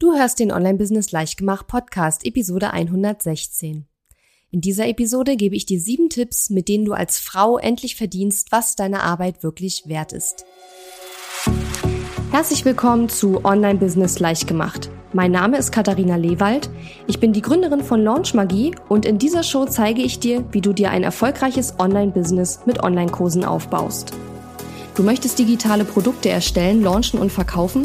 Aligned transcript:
Du 0.00 0.14
hörst 0.14 0.38
den 0.38 0.50
Online-Business 0.50 1.12
Leichtgemacht 1.12 1.66
Podcast, 1.66 2.24
Episode 2.24 2.72
116. 2.72 3.84
In 4.50 4.60
dieser 4.62 4.88
Episode 4.88 5.36
gebe 5.36 5.54
ich 5.54 5.66
dir 5.66 5.78
sieben 5.78 6.08
Tipps, 6.08 6.48
mit 6.48 6.68
denen 6.68 6.86
du 6.86 6.94
als 6.94 7.18
Frau 7.18 7.58
endlich 7.58 7.96
verdienst, 7.96 8.50
was 8.50 8.76
deine 8.76 9.02
Arbeit 9.02 9.42
wirklich 9.42 9.82
wert 9.88 10.14
ist. 10.14 10.46
Herzlich 12.30 12.64
willkommen 12.64 13.10
zu 13.10 13.44
Online-Business 13.44 14.20
Leichtgemacht. 14.20 14.88
Mein 15.12 15.32
Name 15.32 15.58
ist 15.58 15.70
Katharina 15.70 16.16
Lewald. 16.16 16.70
Ich 17.06 17.20
bin 17.20 17.34
die 17.34 17.42
Gründerin 17.42 17.84
von 17.84 18.02
Launch 18.02 18.32
Magie 18.32 18.74
und 18.88 19.04
in 19.04 19.18
dieser 19.18 19.42
Show 19.42 19.66
zeige 19.66 20.00
ich 20.00 20.18
dir, 20.18 20.46
wie 20.50 20.62
du 20.62 20.72
dir 20.72 20.92
ein 20.92 21.02
erfolgreiches 21.02 21.74
Online-Business 21.78 22.60
mit 22.64 22.82
Online-Kursen 22.82 23.44
aufbaust. 23.44 24.14
Du 24.94 25.02
möchtest 25.02 25.38
digitale 25.38 25.84
Produkte 25.84 26.30
erstellen, 26.30 26.82
launchen 26.82 27.20
und 27.20 27.30
verkaufen? 27.30 27.84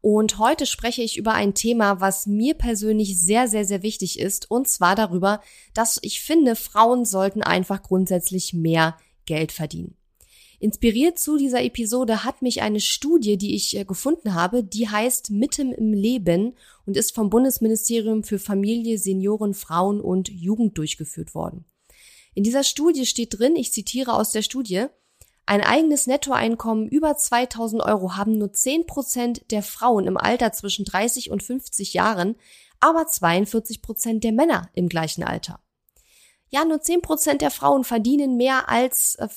und 0.00 0.38
heute 0.38 0.64
spreche 0.66 1.02
ich 1.02 1.16
über 1.16 1.34
ein 1.34 1.54
Thema, 1.54 2.00
was 2.00 2.26
mir 2.26 2.54
persönlich 2.54 3.20
sehr, 3.20 3.48
sehr, 3.48 3.64
sehr 3.64 3.82
wichtig 3.82 4.18
ist. 4.18 4.50
Und 4.50 4.68
zwar 4.68 4.94
darüber, 4.94 5.40
dass 5.74 5.98
ich 6.02 6.20
finde, 6.20 6.54
Frauen 6.54 7.04
sollten 7.04 7.42
einfach 7.42 7.82
grundsätzlich 7.82 8.52
mehr 8.52 8.96
Geld 9.26 9.52
verdienen. 9.52 9.96
Inspiriert 10.60 11.18
zu 11.20 11.36
dieser 11.36 11.62
Episode 11.62 12.24
hat 12.24 12.42
mich 12.42 12.62
eine 12.62 12.80
Studie, 12.80 13.36
die 13.38 13.54
ich 13.54 13.76
äh, 13.76 13.84
gefunden 13.84 14.34
habe, 14.34 14.64
die 14.64 14.88
heißt 14.88 15.30
Mitten 15.30 15.72
im 15.72 15.92
Leben 15.92 16.56
und 16.84 16.96
ist 16.96 17.14
vom 17.14 17.30
Bundesministerium 17.30 18.24
für 18.24 18.40
Familie, 18.40 18.98
Senioren, 18.98 19.54
Frauen 19.54 20.00
und 20.00 20.28
Jugend 20.28 20.76
durchgeführt 20.76 21.34
worden. 21.34 21.64
In 22.34 22.42
dieser 22.42 22.64
Studie 22.64 23.06
steht 23.06 23.38
drin, 23.38 23.54
ich 23.54 23.72
zitiere 23.72 24.14
aus 24.14 24.32
der 24.32 24.42
Studie, 24.42 24.86
ein 25.48 25.62
eigenes 25.62 26.06
Nettoeinkommen 26.06 26.88
über 26.88 27.16
2000 27.16 27.82
Euro 27.82 28.16
haben 28.16 28.36
nur 28.36 28.52
10 28.52 28.84
Prozent 28.84 29.50
der 29.50 29.62
Frauen 29.62 30.06
im 30.06 30.18
Alter 30.18 30.52
zwischen 30.52 30.84
30 30.84 31.30
und 31.30 31.42
50 31.42 31.94
Jahren, 31.94 32.36
aber 32.80 33.06
42 33.06 33.80
Prozent 33.80 34.24
der 34.24 34.32
Männer 34.32 34.68
im 34.74 34.90
gleichen 34.90 35.24
Alter. 35.24 35.58
Ja, 36.50 36.66
nur 36.66 36.82
10 36.82 37.00
Prozent 37.00 37.40
der 37.40 37.50
Frauen 37.50 37.84
verdienen 37.84 38.36
mehr 38.36 38.68
als 38.68 39.14
äh, 39.14 39.28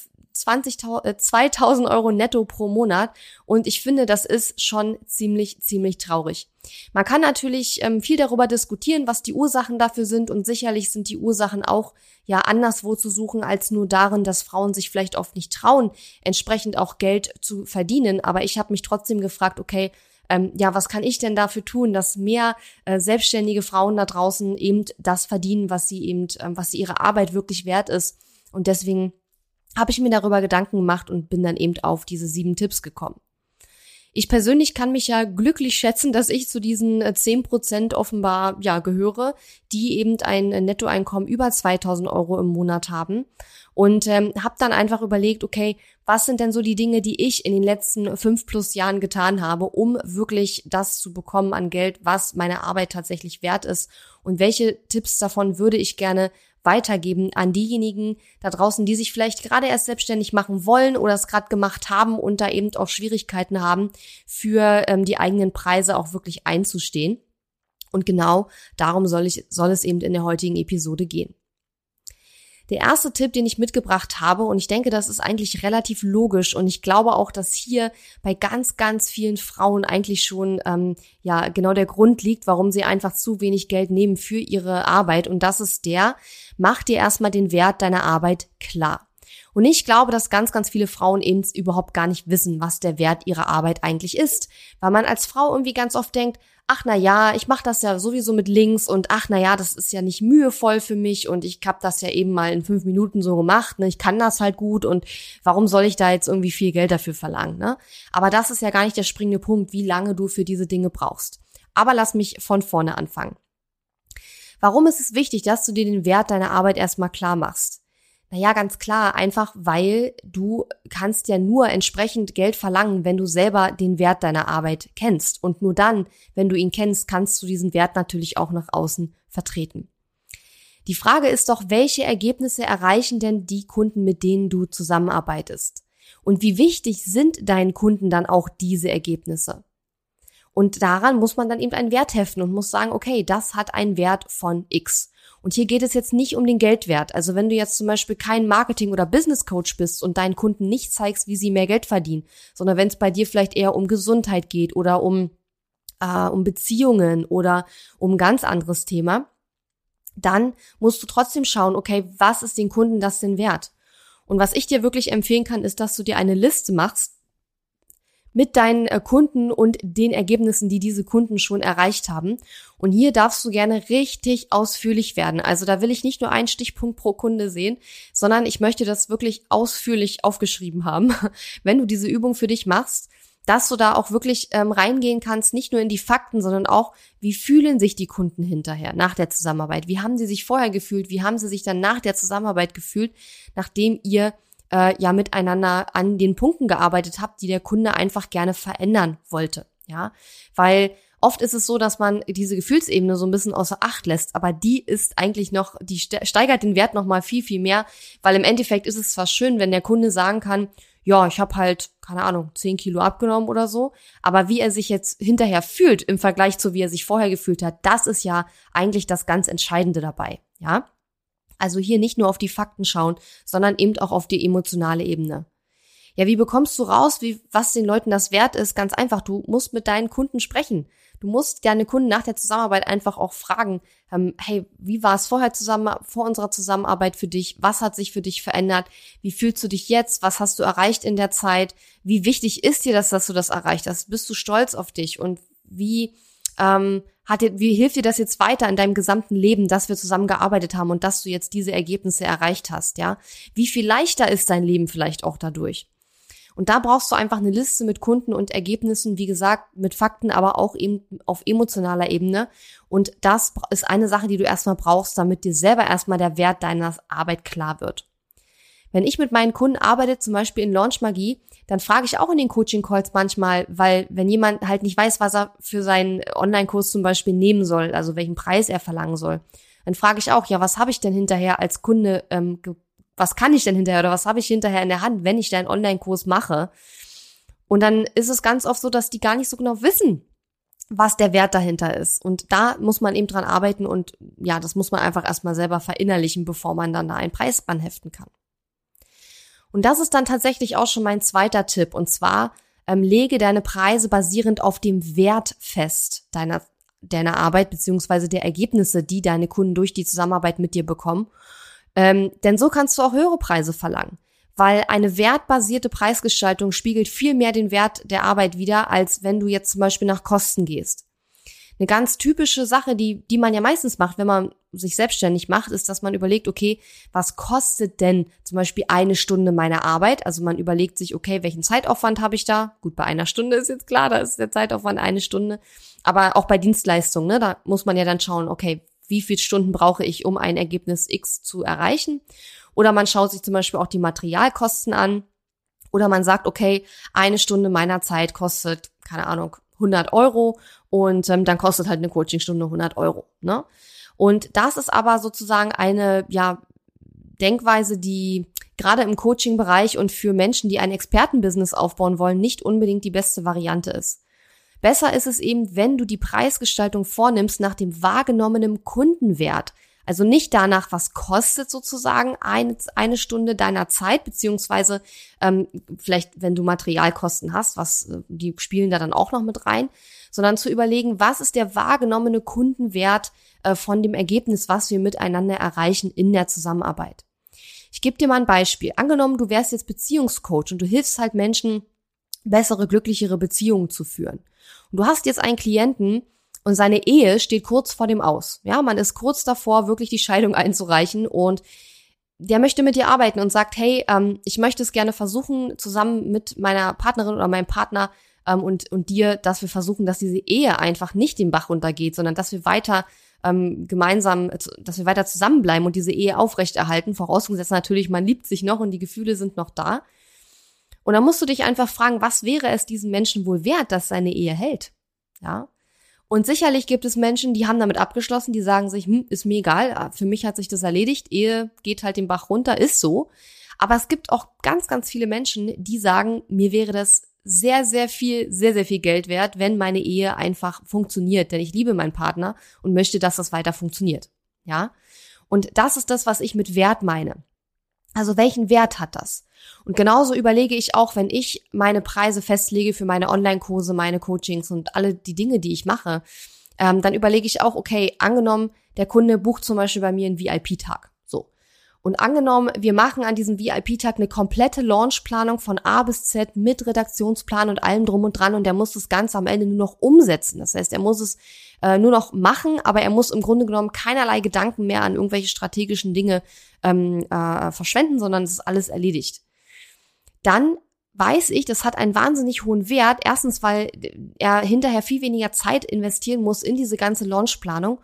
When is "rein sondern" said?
379.68-380.58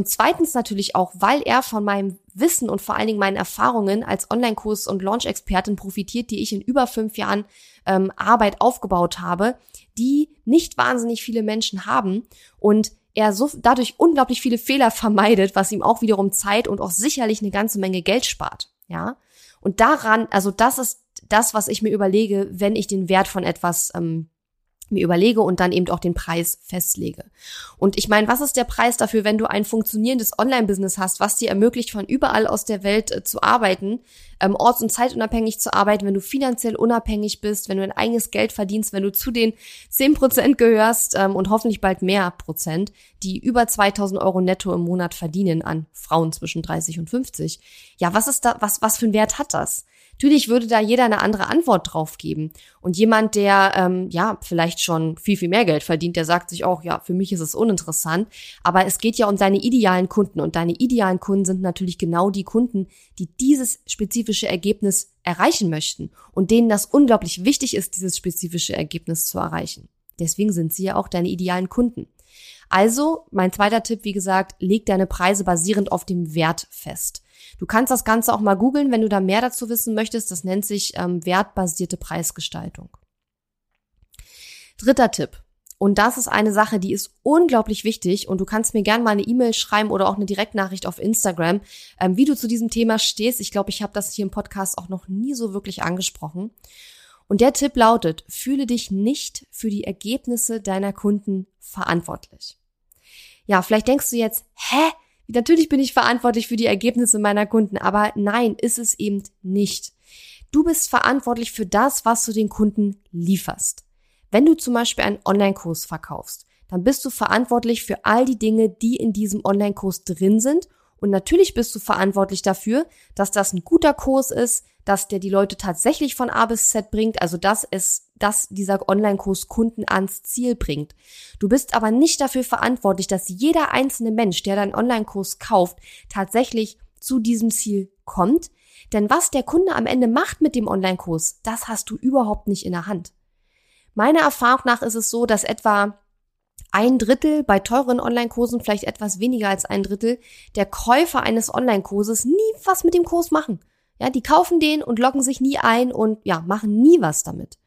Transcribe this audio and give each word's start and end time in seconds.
Und 0.00 0.08
zweitens 0.08 0.54
natürlich 0.54 0.96
auch, 0.96 1.12
weil 1.14 1.42
er 1.42 1.62
von 1.62 1.84
meinem 1.84 2.18
Wissen 2.32 2.70
und 2.70 2.80
vor 2.80 2.96
allen 2.96 3.06
Dingen 3.06 3.18
meinen 3.18 3.36
Erfahrungen 3.36 4.02
als 4.02 4.30
Online-Kurs- 4.30 4.86
und 4.86 5.02
Launch-Expertin 5.02 5.76
profitiert, 5.76 6.30
die 6.30 6.40
ich 6.40 6.54
in 6.54 6.62
über 6.62 6.86
fünf 6.86 7.18
Jahren 7.18 7.44
ähm, 7.84 8.10
Arbeit 8.16 8.62
aufgebaut 8.62 9.20
habe, 9.20 9.58
die 9.98 10.30
nicht 10.46 10.78
wahnsinnig 10.78 11.22
viele 11.22 11.42
Menschen 11.42 11.84
haben 11.84 12.26
und 12.58 12.92
er 13.12 13.34
so 13.34 13.50
dadurch 13.54 13.96
unglaublich 13.98 14.40
viele 14.40 14.56
Fehler 14.56 14.90
vermeidet, 14.90 15.54
was 15.54 15.70
ihm 15.70 15.82
auch 15.82 16.00
wiederum 16.00 16.32
Zeit 16.32 16.66
und 16.66 16.80
auch 16.80 16.92
sicherlich 16.92 17.42
eine 17.42 17.50
ganze 17.50 17.78
Menge 17.78 18.00
Geld 18.00 18.24
spart. 18.24 18.70
Ja. 18.88 19.18
Und 19.60 19.80
daran, 19.80 20.28
also 20.30 20.50
das 20.50 20.78
ist 20.78 21.04
das, 21.28 21.52
was 21.52 21.68
ich 21.68 21.82
mir 21.82 21.92
überlege, 21.92 22.48
wenn 22.50 22.74
ich 22.74 22.86
den 22.86 23.10
Wert 23.10 23.28
von 23.28 23.44
etwas 23.44 23.92
ähm, 23.94 24.30
mir 24.90 25.04
überlege 25.04 25.40
und 25.40 25.60
dann 25.60 25.72
eben 25.72 25.88
auch 25.88 25.98
den 25.98 26.14
Preis 26.14 26.58
festlege. 26.62 27.24
Und 27.78 27.98
ich 27.98 28.08
meine, 28.08 28.28
was 28.28 28.40
ist 28.40 28.56
der 28.56 28.64
Preis 28.64 28.96
dafür, 28.96 29.24
wenn 29.24 29.38
du 29.38 29.46
ein 29.46 29.64
funktionierendes 29.64 30.38
Online-Business 30.38 30.98
hast, 30.98 31.20
was 31.20 31.36
dir 31.36 31.48
ermöglicht, 31.48 31.90
von 31.90 32.04
überall 32.04 32.46
aus 32.46 32.64
der 32.64 32.82
Welt 32.82 33.10
äh, 33.10 33.24
zu 33.24 33.42
arbeiten, 33.42 34.00
ähm, 34.40 34.56
orts- 34.56 34.82
und 34.82 34.90
zeitunabhängig 34.90 35.60
zu 35.60 35.72
arbeiten, 35.72 36.06
wenn 36.06 36.14
du 36.14 36.20
finanziell 36.20 36.76
unabhängig 36.76 37.40
bist, 37.40 37.68
wenn 37.68 37.76
du 37.76 37.84
ein 37.84 37.92
eigenes 37.92 38.30
Geld 38.30 38.52
verdienst, 38.52 38.92
wenn 38.92 39.02
du 39.02 39.12
zu 39.12 39.30
den 39.30 39.52
10 39.90 40.14
Prozent 40.14 40.58
gehörst 40.58 41.14
ähm, 41.16 41.36
und 41.36 41.50
hoffentlich 41.50 41.80
bald 41.80 42.02
mehr 42.02 42.30
Prozent, 42.30 42.92
die 43.22 43.38
über 43.38 43.66
2000 43.66 44.20
Euro 44.20 44.40
netto 44.40 44.72
im 44.74 44.82
Monat 44.82 45.14
verdienen 45.14 45.62
an 45.62 45.86
Frauen 45.92 46.32
zwischen 46.32 46.62
30 46.62 46.98
und 46.98 47.10
50. 47.10 47.60
Ja, 47.98 48.14
was 48.14 48.28
ist 48.28 48.44
da, 48.44 48.56
was, 48.60 48.82
was 48.82 48.98
für 48.98 49.06
einen 49.06 49.14
Wert 49.14 49.38
hat 49.38 49.54
das? 49.54 49.84
Natürlich 50.20 50.50
würde 50.50 50.66
da 50.66 50.80
jeder 50.80 51.06
eine 51.06 51.22
andere 51.22 51.46
Antwort 51.46 51.94
drauf 51.94 52.18
geben. 52.18 52.52
Und 52.82 52.98
jemand, 52.98 53.36
der 53.36 53.72
ähm, 53.74 54.10
ja 54.10 54.36
vielleicht 54.42 54.80
schon 54.80 55.16
viel, 55.16 55.38
viel 55.38 55.48
mehr 55.48 55.64
Geld 55.64 55.82
verdient, 55.82 56.14
der 56.14 56.26
sagt 56.26 56.50
sich 56.50 56.62
auch, 56.62 56.84
ja, 56.84 57.00
für 57.00 57.14
mich 57.14 57.32
ist 57.32 57.40
es 57.40 57.54
uninteressant. 57.54 58.28
Aber 58.62 58.84
es 58.84 58.98
geht 58.98 59.16
ja 59.16 59.30
um 59.30 59.36
deine 59.36 59.56
idealen 59.56 60.10
Kunden. 60.10 60.40
Und 60.40 60.56
deine 60.56 60.72
idealen 60.72 61.20
Kunden 61.20 61.46
sind 61.46 61.62
natürlich 61.62 61.96
genau 61.96 62.28
die 62.28 62.44
Kunden, 62.44 62.88
die 63.18 63.30
dieses 63.40 63.80
spezifische 63.86 64.46
Ergebnis 64.46 65.14
erreichen 65.22 65.70
möchten 65.70 66.10
und 66.32 66.50
denen 66.50 66.68
das 66.68 66.84
unglaublich 66.84 67.46
wichtig 67.46 67.74
ist, 67.74 67.96
dieses 67.96 68.18
spezifische 68.18 68.76
Ergebnis 68.76 69.24
zu 69.24 69.38
erreichen. 69.38 69.88
Deswegen 70.18 70.52
sind 70.52 70.74
sie 70.74 70.82
ja 70.82 70.96
auch 70.96 71.08
deine 71.08 71.28
idealen 71.28 71.70
Kunden. 71.70 72.08
Also, 72.70 73.26
mein 73.32 73.52
zweiter 73.52 73.82
Tipp, 73.82 74.04
wie 74.04 74.12
gesagt, 74.12 74.54
leg 74.60 74.86
deine 74.86 75.06
Preise 75.06 75.42
basierend 75.44 75.90
auf 75.90 76.04
dem 76.04 76.34
Wert 76.34 76.68
fest. 76.70 77.22
Du 77.58 77.66
kannst 77.66 77.90
das 77.90 78.04
Ganze 78.04 78.32
auch 78.32 78.40
mal 78.40 78.54
googeln, 78.54 78.92
wenn 78.92 79.02
du 79.02 79.08
da 79.08 79.20
mehr 79.20 79.40
dazu 79.40 79.68
wissen 79.68 79.94
möchtest. 79.94 80.30
Das 80.30 80.44
nennt 80.44 80.64
sich 80.64 80.92
ähm, 80.94 81.26
wertbasierte 81.26 81.96
Preisgestaltung. 81.96 82.88
Dritter 84.78 85.10
Tipp. 85.10 85.42
Und 85.78 85.98
das 85.98 86.16
ist 86.16 86.28
eine 86.28 86.52
Sache, 86.52 86.78
die 86.78 86.92
ist 86.92 87.14
unglaublich 87.22 87.82
wichtig. 87.82 88.28
Und 88.28 88.38
du 88.40 88.44
kannst 88.44 88.72
mir 88.72 88.82
gerne 88.82 89.02
mal 89.02 89.10
eine 89.10 89.22
E-Mail 89.22 89.52
schreiben 89.52 89.90
oder 89.90 90.08
auch 90.08 90.16
eine 90.16 90.26
Direktnachricht 90.26 90.86
auf 90.86 91.00
Instagram, 91.00 91.60
ähm, 91.98 92.16
wie 92.16 92.24
du 92.24 92.36
zu 92.36 92.46
diesem 92.46 92.70
Thema 92.70 93.00
stehst. 93.00 93.40
Ich 93.40 93.50
glaube, 93.50 93.70
ich 93.70 93.82
habe 93.82 93.92
das 93.92 94.12
hier 94.12 94.24
im 94.24 94.30
Podcast 94.30 94.78
auch 94.78 94.88
noch 94.88 95.08
nie 95.08 95.34
so 95.34 95.52
wirklich 95.52 95.82
angesprochen. 95.82 96.50
Und 97.26 97.40
der 97.40 97.52
Tipp 97.52 97.76
lautet, 97.76 98.24
fühle 98.28 98.66
dich 98.66 98.90
nicht 98.92 99.46
für 99.50 99.70
die 99.70 99.84
Ergebnisse 99.84 100.60
deiner 100.60 100.92
Kunden 100.92 101.46
verantwortlich. 101.58 102.59
Ja, 103.50 103.62
vielleicht 103.62 103.88
denkst 103.88 104.10
du 104.10 104.16
jetzt, 104.16 104.44
hä? 104.54 104.92
Natürlich 105.26 105.68
bin 105.68 105.80
ich 105.80 105.92
verantwortlich 105.92 106.46
für 106.46 106.54
die 106.54 106.66
Ergebnisse 106.66 107.18
meiner 107.18 107.46
Kunden, 107.46 107.78
aber 107.78 108.12
nein, 108.14 108.54
ist 108.54 108.78
es 108.78 108.96
eben 108.96 109.24
nicht. 109.42 109.92
Du 110.52 110.62
bist 110.62 110.88
verantwortlich 110.88 111.50
für 111.50 111.66
das, 111.66 112.04
was 112.04 112.24
du 112.24 112.32
den 112.32 112.48
Kunden 112.48 113.02
lieferst. 113.10 113.84
Wenn 114.30 114.46
du 114.46 114.54
zum 114.54 114.74
Beispiel 114.74 115.02
einen 115.02 115.18
Online-Kurs 115.24 115.84
verkaufst, 115.84 116.46
dann 116.68 116.84
bist 116.84 117.04
du 117.04 117.10
verantwortlich 117.10 117.82
für 117.82 118.04
all 118.04 118.24
die 118.24 118.38
Dinge, 118.38 118.68
die 118.68 118.94
in 118.94 119.12
diesem 119.12 119.40
Online-Kurs 119.44 120.04
drin 120.04 120.38
sind 120.38 120.68
und 120.98 121.10
natürlich 121.10 121.52
bist 121.52 121.74
du 121.74 121.80
verantwortlich 121.80 122.42
dafür, 122.42 122.86
dass 123.16 123.32
das 123.32 123.52
ein 123.52 123.64
guter 123.64 123.94
Kurs 123.94 124.30
ist, 124.30 124.64
dass 124.84 125.08
der 125.08 125.18
die 125.18 125.30
Leute 125.30 125.56
tatsächlich 125.56 126.14
von 126.14 126.30
A 126.30 126.46
bis 126.46 126.70
Z 126.70 126.90
bringt, 126.90 127.22
also 127.22 127.36
dass 127.36 127.66
es, 127.70 128.10
dass 128.16 128.48
dieser 128.48 128.88
Online-Kurs 128.88 129.48
Kunden 129.48 129.84
ans 129.88 130.22
Ziel 130.22 130.54
bringt. 130.54 130.94
Du 131.38 131.48
bist 131.48 131.74
aber 131.74 131.90
nicht 131.90 132.20
dafür 132.20 132.44
verantwortlich, 132.44 133.06
dass 133.06 133.28
jeder 133.28 133.72
einzelne 133.72 134.10
Mensch, 134.10 134.42
der 134.42 134.56
deinen 134.56 134.74
Online-Kurs 134.74 135.38
kauft, 135.38 135.78
tatsächlich 136.08 136.78
zu 137.00 137.18
diesem 137.18 137.50
Ziel 137.50 137.92
kommt. 138.04 138.50
Denn 138.92 139.08
was 139.08 139.30
der 139.30 139.42
Kunde 139.42 139.74
am 139.74 139.86
Ende 139.86 140.08
macht 140.08 140.40
mit 140.40 140.54
dem 140.54 140.66
Online-Kurs, 140.66 141.40
das 141.42 141.68
hast 141.68 141.90
du 141.90 141.96
überhaupt 141.96 142.48
nicht 142.48 142.66
in 142.66 142.72
der 142.72 142.86
Hand. 142.86 143.12
Meiner 143.94 144.20
Erfahrung 144.20 144.62
nach 144.64 144.82
ist 144.82 144.94
es 144.94 145.10
so, 145.10 145.26
dass 145.26 145.44
etwa 145.44 145.98
ein 146.72 146.98
Drittel, 146.98 147.42
bei 147.42 147.58
teuren 147.58 148.00
Online-Kursen 148.00 148.60
vielleicht 148.60 148.84
etwas 148.84 149.18
weniger 149.18 149.48
als 149.48 149.64
ein 149.64 149.82
Drittel, 149.82 150.20
der 150.54 150.66
Käufer 150.66 151.22
eines 151.22 151.52
Online-Kurses 151.52 152.24
nie 152.24 152.36
was 152.64 152.84
mit 152.84 152.94
dem 152.94 153.04
Kurs 153.04 153.30
machen. 153.30 153.60
Ja, 154.00 154.10
die 154.10 154.22
kaufen 154.22 154.60
den 154.60 154.82
und 154.82 154.98
loggen 154.98 155.22
sich 155.22 155.40
nie 155.40 155.58
ein 155.58 155.92
und 155.92 156.18
ja, 156.24 156.40
machen 156.40 156.80
nie 156.80 157.00
was 157.00 157.22
damit. 157.22 157.58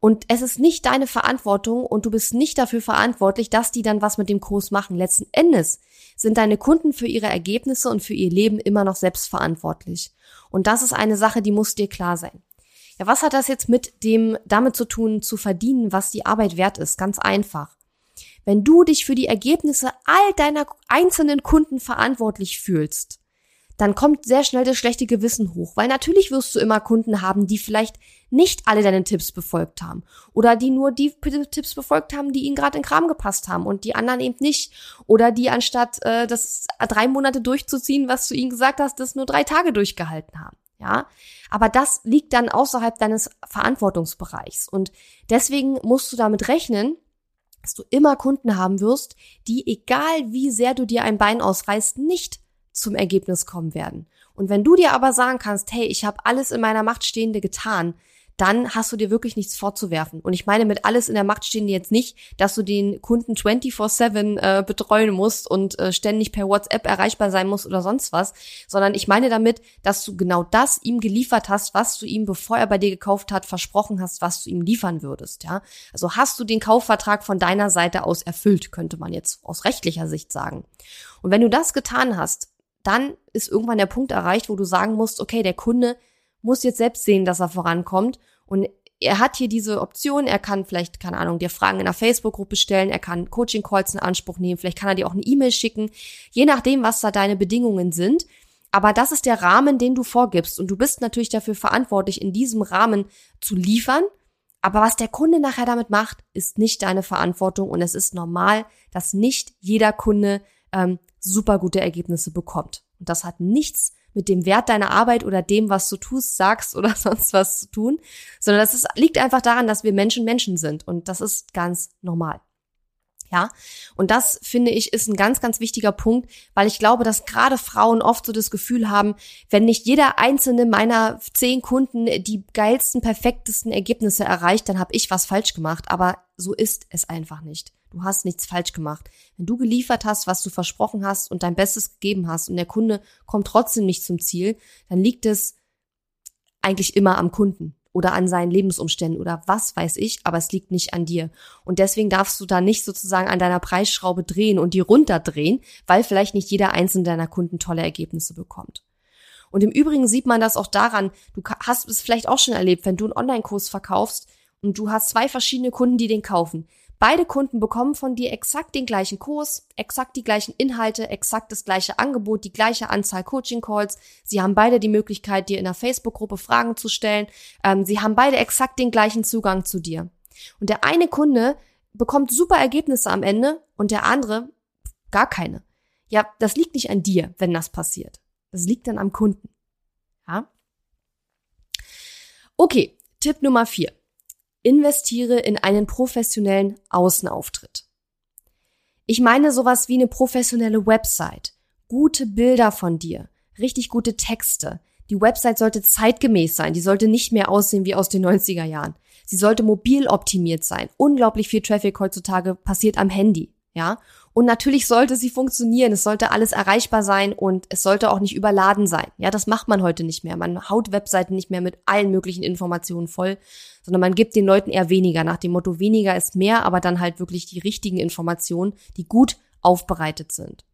Und 0.00 0.24
es 0.28 0.42
ist 0.42 0.58
nicht 0.58 0.86
deine 0.86 1.06
Verantwortung 1.06 1.84
und 1.84 2.06
du 2.06 2.10
bist 2.10 2.34
nicht 2.34 2.58
dafür 2.58 2.80
verantwortlich, 2.80 3.50
dass 3.50 3.72
die 3.72 3.82
dann 3.82 4.02
was 4.02 4.18
mit 4.18 4.28
dem 4.28 4.40
Kurs 4.40 4.70
machen. 4.70 4.96
Letzten 4.96 5.26
Endes 5.32 5.80
sind 6.16 6.38
deine 6.38 6.58
Kunden 6.58 6.92
für 6.92 7.06
ihre 7.06 7.26
Ergebnisse 7.26 7.88
und 7.90 8.02
für 8.02 8.14
ihr 8.14 8.30
Leben 8.30 8.58
immer 8.58 8.84
noch 8.84 8.96
selbst 8.96 9.28
verantwortlich. 9.28 10.12
Und 10.50 10.66
das 10.66 10.82
ist 10.82 10.92
eine 10.92 11.16
Sache, 11.16 11.42
die 11.42 11.52
muss 11.52 11.74
dir 11.74 11.88
klar 11.88 12.16
sein. 12.16 12.42
Ja, 12.98 13.06
was 13.06 13.22
hat 13.22 13.34
das 13.34 13.48
jetzt 13.48 13.68
mit 13.68 14.02
dem 14.02 14.38
damit 14.46 14.76
zu 14.76 14.86
tun, 14.86 15.20
zu 15.20 15.36
verdienen, 15.36 15.92
was 15.92 16.10
die 16.10 16.24
Arbeit 16.24 16.56
wert 16.56 16.78
ist? 16.78 16.96
Ganz 16.96 17.18
einfach. 17.18 17.76
Wenn 18.44 18.64
du 18.64 18.84
dich 18.84 19.04
für 19.04 19.14
die 19.14 19.26
Ergebnisse 19.26 19.90
all 20.04 20.32
deiner 20.36 20.66
einzelnen 20.88 21.42
Kunden 21.42 21.80
verantwortlich 21.80 22.60
fühlst, 22.60 23.18
dann 23.76 23.94
kommt 23.94 24.24
sehr 24.24 24.44
schnell 24.44 24.64
das 24.64 24.76
schlechte 24.76 25.06
Gewissen 25.06 25.54
hoch, 25.54 25.72
weil 25.76 25.88
natürlich 25.88 26.30
wirst 26.30 26.54
du 26.54 26.60
immer 26.60 26.80
Kunden 26.80 27.20
haben, 27.20 27.46
die 27.46 27.58
vielleicht 27.58 27.96
nicht 28.30 28.62
alle 28.66 28.82
deine 28.82 29.04
Tipps 29.04 29.32
befolgt 29.32 29.82
haben. 29.82 30.02
Oder 30.32 30.56
die 30.56 30.70
nur 30.70 30.92
die 30.92 31.14
Tipps 31.50 31.74
befolgt 31.74 32.14
haben, 32.14 32.32
die 32.32 32.44
ihnen 32.44 32.56
gerade 32.56 32.78
in 32.78 32.84
Kram 32.84 33.06
gepasst 33.06 33.48
haben 33.48 33.66
und 33.66 33.84
die 33.84 33.94
anderen 33.94 34.20
eben 34.20 34.36
nicht. 34.40 34.72
Oder 35.06 35.30
die 35.30 35.50
anstatt 35.50 35.98
äh, 36.02 36.26
das 36.26 36.66
drei 36.88 37.06
Monate 37.06 37.40
durchzuziehen, 37.40 38.08
was 38.08 38.28
du 38.28 38.34
ihnen 38.34 38.50
gesagt 38.50 38.80
hast, 38.80 38.98
das 38.98 39.14
nur 39.14 39.26
drei 39.26 39.44
Tage 39.44 39.72
durchgehalten 39.72 40.40
haben. 40.40 40.56
Ja, 40.78 41.06
aber 41.50 41.70
das 41.70 42.00
liegt 42.04 42.34
dann 42.34 42.50
außerhalb 42.50 42.98
deines 42.98 43.30
Verantwortungsbereichs. 43.46 44.68
Und 44.68 44.92
deswegen 45.30 45.78
musst 45.82 46.12
du 46.12 46.16
damit 46.16 46.48
rechnen, 46.48 46.96
dass 47.62 47.74
du 47.74 47.82
immer 47.88 48.14
Kunden 48.16 48.56
haben 48.56 48.80
wirst, 48.80 49.16
die, 49.48 49.66
egal 49.66 50.30
wie 50.32 50.50
sehr 50.50 50.74
du 50.74 50.84
dir 50.84 51.02
ein 51.02 51.16
Bein 51.16 51.40
ausreißt, 51.40 51.96
nicht 51.96 52.40
zum 52.76 52.94
Ergebnis 52.94 53.46
kommen 53.46 53.74
werden. 53.74 54.06
Und 54.34 54.48
wenn 54.48 54.64
du 54.64 54.76
dir 54.76 54.92
aber 54.92 55.12
sagen 55.12 55.38
kannst, 55.38 55.72
hey, 55.72 55.84
ich 55.84 56.04
habe 56.04 56.18
alles 56.24 56.50
in 56.50 56.60
meiner 56.60 56.82
Macht 56.82 57.04
Stehende 57.04 57.40
getan, 57.40 57.94
dann 58.36 58.74
hast 58.74 58.92
du 58.92 58.96
dir 58.96 59.10
wirklich 59.10 59.36
nichts 59.36 59.56
vorzuwerfen. 59.56 60.20
Und 60.20 60.32
ich 60.32 60.46
meine 60.46 60.66
mit 60.66 60.84
alles 60.84 61.08
in 61.08 61.14
der 61.14 61.24
Macht 61.24 61.44
stehen 61.44 61.68
jetzt 61.68 61.90
nicht, 61.90 62.16
dass 62.36 62.54
du 62.54 62.62
den 62.62 63.00
Kunden 63.00 63.32
24-7 63.32 64.38
äh, 64.38 64.62
betreuen 64.62 65.10
musst 65.10 65.50
und 65.50 65.78
äh, 65.78 65.92
ständig 65.92 66.32
per 66.32 66.46
WhatsApp 66.46 66.86
erreichbar 66.86 67.30
sein 67.30 67.48
musst 67.48 67.66
oder 67.66 67.80
sonst 67.80 68.12
was, 68.12 68.34
sondern 68.68 68.94
ich 68.94 69.08
meine 69.08 69.30
damit, 69.30 69.62
dass 69.82 70.04
du 70.04 70.16
genau 70.16 70.44
das 70.44 70.78
ihm 70.82 71.00
geliefert 71.00 71.48
hast, 71.48 71.72
was 71.72 71.98
du 71.98 72.04
ihm, 72.04 72.26
bevor 72.26 72.58
er 72.58 72.66
bei 72.66 72.78
dir 72.78 72.90
gekauft 72.90 73.32
hat, 73.32 73.46
versprochen 73.46 74.00
hast, 74.00 74.20
was 74.20 74.44
du 74.44 74.50
ihm 74.50 74.60
liefern 74.60 75.02
würdest. 75.02 75.44
Ja, 75.44 75.62
Also 75.92 76.16
hast 76.16 76.38
du 76.38 76.44
den 76.44 76.60
Kaufvertrag 76.60 77.24
von 77.24 77.38
deiner 77.38 77.70
Seite 77.70 78.04
aus 78.04 78.22
erfüllt, 78.22 78.70
könnte 78.70 78.98
man 78.98 79.12
jetzt 79.12 79.40
aus 79.44 79.64
rechtlicher 79.64 80.08
Sicht 80.08 80.30
sagen. 80.30 80.64
Und 81.22 81.30
wenn 81.30 81.40
du 81.40 81.48
das 81.48 81.72
getan 81.72 82.18
hast, 82.18 82.48
dann 82.86 83.14
ist 83.32 83.48
irgendwann 83.48 83.78
der 83.78 83.86
Punkt 83.86 84.12
erreicht, 84.12 84.48
wo 84.48 84.56
du 84.56 84.64
sagen 84.64 84.94
musst, 84.94 85.20
okay, 85.20 85.42
der 85.42 85.54
Kunde 85.54 85.96
muss 86.42 86.62
jetzt 86.62 86.78
selbst 86.78 87.04
sehen, 87.04 87.24
dass 87.24 87.40
er 87.40 87.48
vorankommt. 87.48 88.18
Und 88.46 88.68
er 89.00 89.18
hat 89.18 89.36
hier 89.36 89.48
diese 89.48 89.80
Option, 89.80 90.26
er 90.26 90.38
kann 90.38 90.64
vielleicht, 90.64 91.00
keine 91.00 91.18
Ahnung, 91.18 91.38
dir 91.38 91.50
Fragen 91.50 91.78
in 91.78 91.84
der 91.84 91.92
Facebook-Gruppe 91.92 92.56
stellen, 92.56 92.88
er 92.88 92.98
kann 92.98 93.30
Coaching-Calls 93.30 93.94
in 93.94 94.00
Anspruch 94.00 94.38
nehmen, 94.38 94.56
vielleicht 94.56 94.78
kann 94.78 94.88
er 94.88 94.94
dir 94.94 95.06
auch 95.06 95.12
eine 95.12 95.22
E-Mail 95.22 95.52
schicken, 95.52 95.90
je 96.30 96.46
nachdem, 96.46 96.82
was 96.82 97.00
da 97.00 97.10
deine 97.10 97.36
Bedingungen 97.36 97.92
sind. 97.92 98.26
Aber 98.70 98.92
das 98.92 99.12
ist 99.12 99.26
der 99.26 99.42
Rahmen, 99.42 99.78
den 99.78 99.94
du 99.94 100.02
vorgibst. 100.02 100.60
Und 100.60 100.70
du 100.70 100.76
bist 100.76 101.00
natürlich 101.00 101.28
dafür 101.28 101.54
verantwortlich, 101.54 102.20
in 102.20 102.32
diesem 102.32 102.62
Rahmen 102.62 103.06
zu 103.40 103.54
liefern. 103.54 104.02
Aber 104.60 104.80
was 104.80 104.96
der 104.96 105.08
Kunde 105.08 105.40
nachher 105.40 105.64
damit 105.64 105.88
macht, 105.88 106.18
ist 106.34 106.58
nicht 106.58 106.82
deine 106.82 107.02
Verantwortung. 107.02 107.70
Und 107.70 107.80
es 107.80 107.94
ist 107.94 108.14
normal, 108.14 108.66
dass 108.90 109.14
nicht 109.14 109.54
jeder 109.60 109.92
Kunde 109.92 110.42
ähm, 110.72 110.98
super 111.26 111.58
gute 111.58 111.80
Ergebnisse 111.80 112.30
bekommt. 112.30 112.82
Und 112.98 113.08
das 113.08 113.24
hat 113.24 113.40
nichts 113.40 113.92
mit 114.14 114.28
dem 114.28 114.46
Wert 114.46 114.68
deiner 114.68 114.90
Arbeit 114.90 115.24
oder 115.24 115.42
dem, 115.42 115.68
was 115.68 115.88
du 115.88 115.96
tust, 115.96 116.36
sagst 116.36 116.74
oder 116.74 116.94
sonst 116.96 117.32
was 117.32 117.60
zu 117.60 117.70
tun, 117.70 117.98
sondern 118.40 118.62
das 118.62 118.74
ist, 118.74 118.86
liegt 118.94 119.18
einfach 119.18 119.42
daran, 119.42 119.66
dass 119.66 119.84
wir 119.84 119.92
Menschen 119.92 120.24
Menschen 120.24 120.56
sind 120.56 120.86
und 120.88 121.08
das 121.08 121.20
ist 121.20 121.52
ganz 121.52 121.90
normal. 122.00 122.40
Ja, 123.30 123.48
und 123.96 124.10
das 124.10 124.38
finde 124.42 124.70
ich 124.70 124.92
ist 124.92 125.08
ein 125.08 125.16
ganz, 125.16 125.40
ganz 125.40 125.58
wichtiger 125.58 125.92
Punkt, 125.92 126.30
weil 126.54 126.66
ich 126.66 126.78
glaube, 126.78 127.04
dass 127.04 127.24
gerade 127.24 127.58
Frauen 127.58 128.02
oft 128.02 128.26
so 128.26 128.32
das 128.32 128.50
Gefühl 128.50 128.88
haben, 128.88 129.16
wenn 129.50 129.64
nicht 129.64 129.86
jeder 129.86 130.18
einzelne 130.18 130.64
meiner 130.66 131.18
zehn 131.34 131.60
Kunden 131.60 132.06
die 132.22 132.44
geilsten, 132.52 133.00
perfektesten 133.00 133.72
Ergebnisse 133.72 134.24
erreicht, 134.24 134.68
dann 134.68 134.78
habe 134.78 134.94
ich 134.94 135.10
was 135.10 135.26
falsch 135.26 135.54
gemacht. 135.54 135.90
Aber 135.90 136.18
so 136.36 136.54
ist 136.54 136.86
es 136.90 137.08
einfach 137.08 137.40
nicht. 137.40 137.72
Du 137.90 138.02
hast 138.02 138.24
nichts 138.24 138.46
falsch 138.46 138.72
gemacht. 138.72 139.08
Wenn 139.36 139.46
du 139.46 139.56
geliefert 139.56 140.04
hast, 140.04 140.26
was 140.26 140.42
du 140.42 140.50
versprochen 140.50 141.06
hast 141.06 141.30
und 141.30 141.42
dein 141.42 141.54
Bestes 141.54 141.92
gegeben 141.92 142.28
hast 142.28 142.48
und 142.48 142.56
der 142.56 142.66
Kunde 142.66 143.00
kommt 143.26 143.46
trotzdem 143.46 143.86
nicht 143.86 144.04
zum 144.04 144.18
Ziel, 144.20 144.56
dann 144.88 145.02
liegt 145.02 145.24
es 145.26 145.56
eigentlich 146.62 146.96
immer 146.96 147.18
am 147.18 147.30
Kunden 147.30 147.76
oder 147.96 148.12
an 148.12 148.28
seinen 148.28 148.50
Lebensumständen 148.50 149.18
oder 149.18 149.42
was 149.46 149.74
weiß 149.74 149.96
ich, 149.96 150.20
aber 150.24 150.36
es 150.36 150.52
liegt 150.52 150.70
nicht 150.70 150.92
an 150.92 151.06
dir. 151.06 151.30
Und 151.64 151.78
deswegen 151.78 152.10
darfst 152.10 152.38
du 152.38 152.44
da 152.44 152.60
nicht 152.60 152.84
sozusagen 152.84 153.26
an 153.26 153.38
deiner 153.38 153.58
Preisschraube 153.58 154.22
drehen 154.22 154.58
und 154.58 154.74
die 154.74 154.80
runterdrehen, 154.80 155.62
weil 155.86 156.04
vielleicht 156.04 156.34
nicht 156.34 156.50
jeder 156.50 156.72
einzelne 156.72 157.04
deiner 157.04 157.26
Kunden 157.26 157.58
tolle 157.58 157.80
Ergebnisse 157.80 158.34
bekommt. 158.34 158.84
Und 159.50 159.64
im 159.64 159.70
Übrigen 159.70 160.06
sieht 160.06 160.26
man 160.26 160.42
das 160.42 160.58
auch 160.58 160.66
daran, 160.66 161.10
du 161.34 161.40
hast 161.60 161.88
es 161.88 162.02
vielleicht 162.02 162.28
auch 162.28 162.38
schon 162.38 162.52
erlebt, 162.52 162.84
wenn 162.84 162.98
du 162.98 163.06
einen 163.06 163.16
Online-Kurs 163.16 163.70
verkaufst 163.70 164.28
und 164.60 164.76
du 164.76 164.90
hast 164.90 165.08
zwei 165.08 165.26
verschiedene 165.26 165.70
Kunden, 165.70 165.96
die 165.96 166.08
den 166.08 166.20
kaufen. 166.20 166.68
Beide 166.98 167.26
Kunden 167.26 167.60
bekommen 167.60 167.94
von 167.94 168.14
dir 168.14 168.32
exakt 168.32 168.74
den 168.74 168.86
gleichen 168.86 169.18
Kurs, 169.18 169.68
exakt 169.76 170.16
die 170.16 170.24
gleichen 170.24 170.54
Inhalte, 170.56 171.10
exakt 171.10 171.52
das 171.52 171.64
gleiche 171.64 171.98
Angebot, 171.98 172.44
die 172.44 172.52
gleiche 172.52 172.88
Anzahl 172.88 173.22
Coaching-Calls. 173.22 173.98
Sie 174.24 174.40
haben 174.40 174.54
beide 174.54 174.80
die 174.80 174.88
Möglichkeit, 174.88 175.50
dir 175.50 175.58
in 175.58 175.64
der 175.64 175.74
Facebook-Gruppe 175.74 176.38
Fragen 176.38 176.76
zu 176.76 176.88
stellen. 176.88 177.26
Ähm, 177.62 177.84
sie 177.84 178.00
haben 178.00 178.14
beide 178.14 178.38
exakt 178.38 178.78
den 178.78 178.90
gleichen 178.90 179.24
Zugang 179.24 179.66
zu 179.66 179.78
dir. 179.78 180.08
Und 180.58 180.70
der 180.70 180.84
eine 180.84 181.08
Kunde 181.08 181.56
bekommt 181.92 182.30
super 182.30 182.56
Ergebnisse 182.56 183.10
am 183.10 183.22
Ende 183.22 183.62
und 183.76 183.90
der 183.90 184.04
andere 184.04 184.48
gar 185.10 185.28
keine. 185.28 185.62
Ja, 186.08 186.26
das 186.38 186.56
liegt 186.56 186.74
nicht 186.74 186.88
an 186.88 187.02
dir, 187.02 187.34
wenn 187.36 187.52
das 187.52 187.68
passiert. 187.68 188.20
Das 188.52 188.64
liegt 188.64 188.86
dann 188.86 188.98
am 188.98 189.12
Kunden. 189.12 189.50
Ja? 190.26 190.50
Okay, 192.56 192.96
Tipp 193.20 193.42
Nummer 193.42 193.66
vier 193.66 193.92
investiere 194.66 195.38
in 195.38 195.56
einen 195.58 195.86
professionellen 195.86 196.74
Außenauftritt. 196.90 197.84
Ich 199.06 199.20
meine 199.20 199.52
sowas 199.52 199.88
wie 199.88 199.94
eine 199.94 200.08
professionelle 200.08 200.84
Website, 200.88 201.52
gute 201.86 202.26
Bilder 202.26 202.72
von 202.72 202.98
dir, 202.98 203.28
richtig 203.60 203.88
gute 203.88 204.16
Texte. 204.16 204.80
Die 205.08 205.20
Website 205.20 205.58
sollte 205.58 205.82
zeitgemäß 205.82 206.56
sein, 206.56 206.72
die 206.72 206.80
sollte 206.80 207.06
nicht 207.06 207.30
mehr 207.30 207.48
aussehen 207.48 207.84
wie 207.84 207.94
aus 207.94 208.08
den 208.08 208.26
90er 208.26 208.64
Jahren. 208.64 208.96
Sie 209.24 209.36
sollte 209.36 209.62
mobil 209.62 210.08
optimiert 210.08 210.64
sein. 210.64 210.88
Unglaublich 210.96 211.46
viel 211.46 211.60
Traffic 211.60 212.00
heutzutage 212.00 212.56
passiert 212.56 212.98
am 212.98 213.08
Handy, 213.08 213.54
ja? 213.72 214.00
Und 214.36 214.44
natürlich 214.44 214.86
sollte 214.86 215.16
sie 215.16 215.30
funktionieren. 215.30 215.92
Es 215.92 216.02
sollte 216.02 216.30
alles 216.30 216.52
erreichbar 216.52 217.02
sein 217.02 217.32
und 217.32 217.64
es 217.70 217.82
sollte 217.82 218.10
auch 218.10 218.20
nicht 218.20 218.36
überladen 218.36 218.86
sein. 218.86 219.06
Ja, 219.16 219.30
das 219.30 219.46
macht 219.46 219.66
man 219.66 219.80
heute 219.80 220.04
nicht 220.04 220.24
mehr. 220.24 220.36
Man 220.36 220.68
haut 220.68 220.92
Webseiten 220.92 221.34
nicht 221.34 221.50
mehr 221.50 221.62
mit 221.62 221.78
allen 221.86 222.10
möglichen 222.10 222.42
Informationen 222.42 223.08
voll, 223.08 223.38
sondern 223.82 224.02
man 224.02 224.14
gibt 224.14 224.36
den 224.36 224.44
Leuten 224.44 224.68
eher 224.68 224.90
weniger 224.90 225.24
nach 225.24 225.38
dem 225.38 225.52
Motto 225.52 225.78
weniger 225.78 226.14
ist 226.14 226.36
mehr, 226.36 226.66
aber 226.66 226.80
dann 226.80 227.00
halt 227.00 227.18
wirklich 227.18 227.46
die 227.46 227.60
richtigen 227.60 227.96
Informationen, 227.96 228.74
die 228.98 229.08
gut 229.08 229.38
aufbereitet 229.62 230.32
sind. 230.32 230.66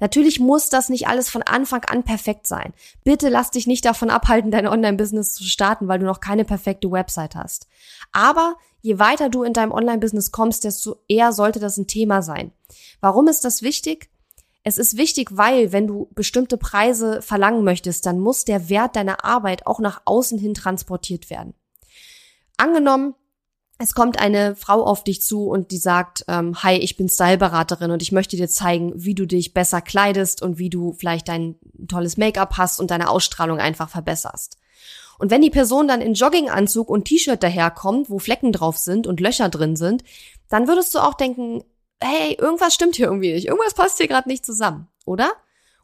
Natürlich 0.00 0.40
muss 0.40 0.68
das 0.68 0.88
nicht 0.88 1.08
alles 1.08 1.28
von 1.30 1.42
Anfang 1.42 1.84
an 1.84 2.04
perfekt 2.04 2.46
sein. 2.46 2.72
Bitte 3.04 3.28
lass 3.28 3.50
dich 3.50 3.66
nicht 3.66 3.84
davon 3.84 4.10
abhalten, 4.10 4.50
dein 4.50 4.66
Online-Business 4.66 5.34
zu 5.34 5.44
starten, 5.44 5.88
weil 5.88 5.98
du 5.98 6.06
noch 6.06 6.20
keine 6.20 6.44
perfekte 6.44 6.90
Website 6.90 7.34
hast. 7.34 7.66
Aber 8.12 8.56
je 8.80 8.98
weiter 8.98 9.28
du 9.28 9.42
in 9.42 9.52
deinem 9.52 9.72
Online-Business 9.72 10.30
kommst, 10.30 10.64
desto 10.64 10.96
eher 11.08 11.32
sollte 11.32 11.58
das 11.58 11.76
ein 11.76 11.86
Thema 11.86 12.22
sein. 12.22 12.52
Warum 13.00 13.28
ist 13.28 13.44
das 13.44 13.62
wichtig? 13.62 14.10
Es 14.64 14.76
ist 14.78 14.96
wichtig, 14.96 15.30
weil 15.32 15.72
wenn 15.72 15.86
du 15.86 16.08
bestimmte 16.14 16.58
Preise 16.58 17.22
verlangen 17.22 17.64
möchtest, 17.64 18.04
dann 18.06 18.20
muss 18.20 18.44
der 18.44 18.68
Wert 18.68 18.96
deiner 18.96 19.24
Arbeit 19.24 19.66
auch 19.66 19.80
nach 19.80 20.02
außen 20.04 20.38
hin 20.38 20.54
transportiert 20.54 21.30
werden. 21.30 21.54
Angenommen, 22.56 23.14
es 23.78 23.94
kommt 23.94 24.18
eine 24.18 24.56
Frau 24.56 24.84
auf 24.84 25.04
dich 25.04 25.22
zu 25.22 25.46
und 25.46 25.70
die 25.70 25.78
sagt, 25.78 26.24
ähm, 26.26 26.62
hi, 26.62 26.74
ich 26.74 26.96
bin 26.96 27.08
Styleberaterin 27.08 27.92
und 27.92 28.02
ich 28.02 28.10
möchte 28.10 28.36
dir 28.36 28.48
zeigen, 28.48 28.92
wie 28.96 29.14
du 29.14 29.24
dich 29.24 29.54
besser 29.54 29.80
kleidest 29.80 30.42
und 30.42 30.58
wie 30.58 30.68
du 30.68 30.94
vielleicht 30.94 31.28
dein 31.28 31.54
tolles 31.86 32.16
Make-up 32.16 32.56
hast 32.56 32.80
und 32.80 32.90
deine 32.90 33.08
Ausstrahlung 33.08 33.60
einfach 33.60 33.88
verbesserst. 33.88 34.58
Und 35.20 35.30
wenn 35.30 35.42
die 35.42 35.50
Person 35.50 35.86
dann 35.86 36.00
in 36.00 36.14
Jogginganzug 36.14 36.88
und 36.88 37.04
T-Shirt 37.04 37.40
daherkommt, 37.40 38.10
wo 38.10 38.18
Flecken 38.18 38.52
drauf 38.52 38.78
sind 38.78 39.06
und 39.06 39.20
Löcher 39.20 39.48
drin 39.48 39.76
sind, 39.76 40.02
dann 40.48 40.66
würdest 40.66 40.94
du 40.94 40.98
auch 40.98 41.14
denken, 41.14 41.62
hey, 42.00 42.34
irgendwas 42.34 42.74
stimmt 42.74 42.96
hier 42.96 43.06
irgendwie 43.06 43.32
nicht, 43.32 43.46
irgendwas 43.46 43.74
passt 43.74 43.98
hier 43.98 44.08
gerade 44.08 44.28
nicht 44.28 44.44
zusammen, 44.44 44.88
oder? 45.04 45.32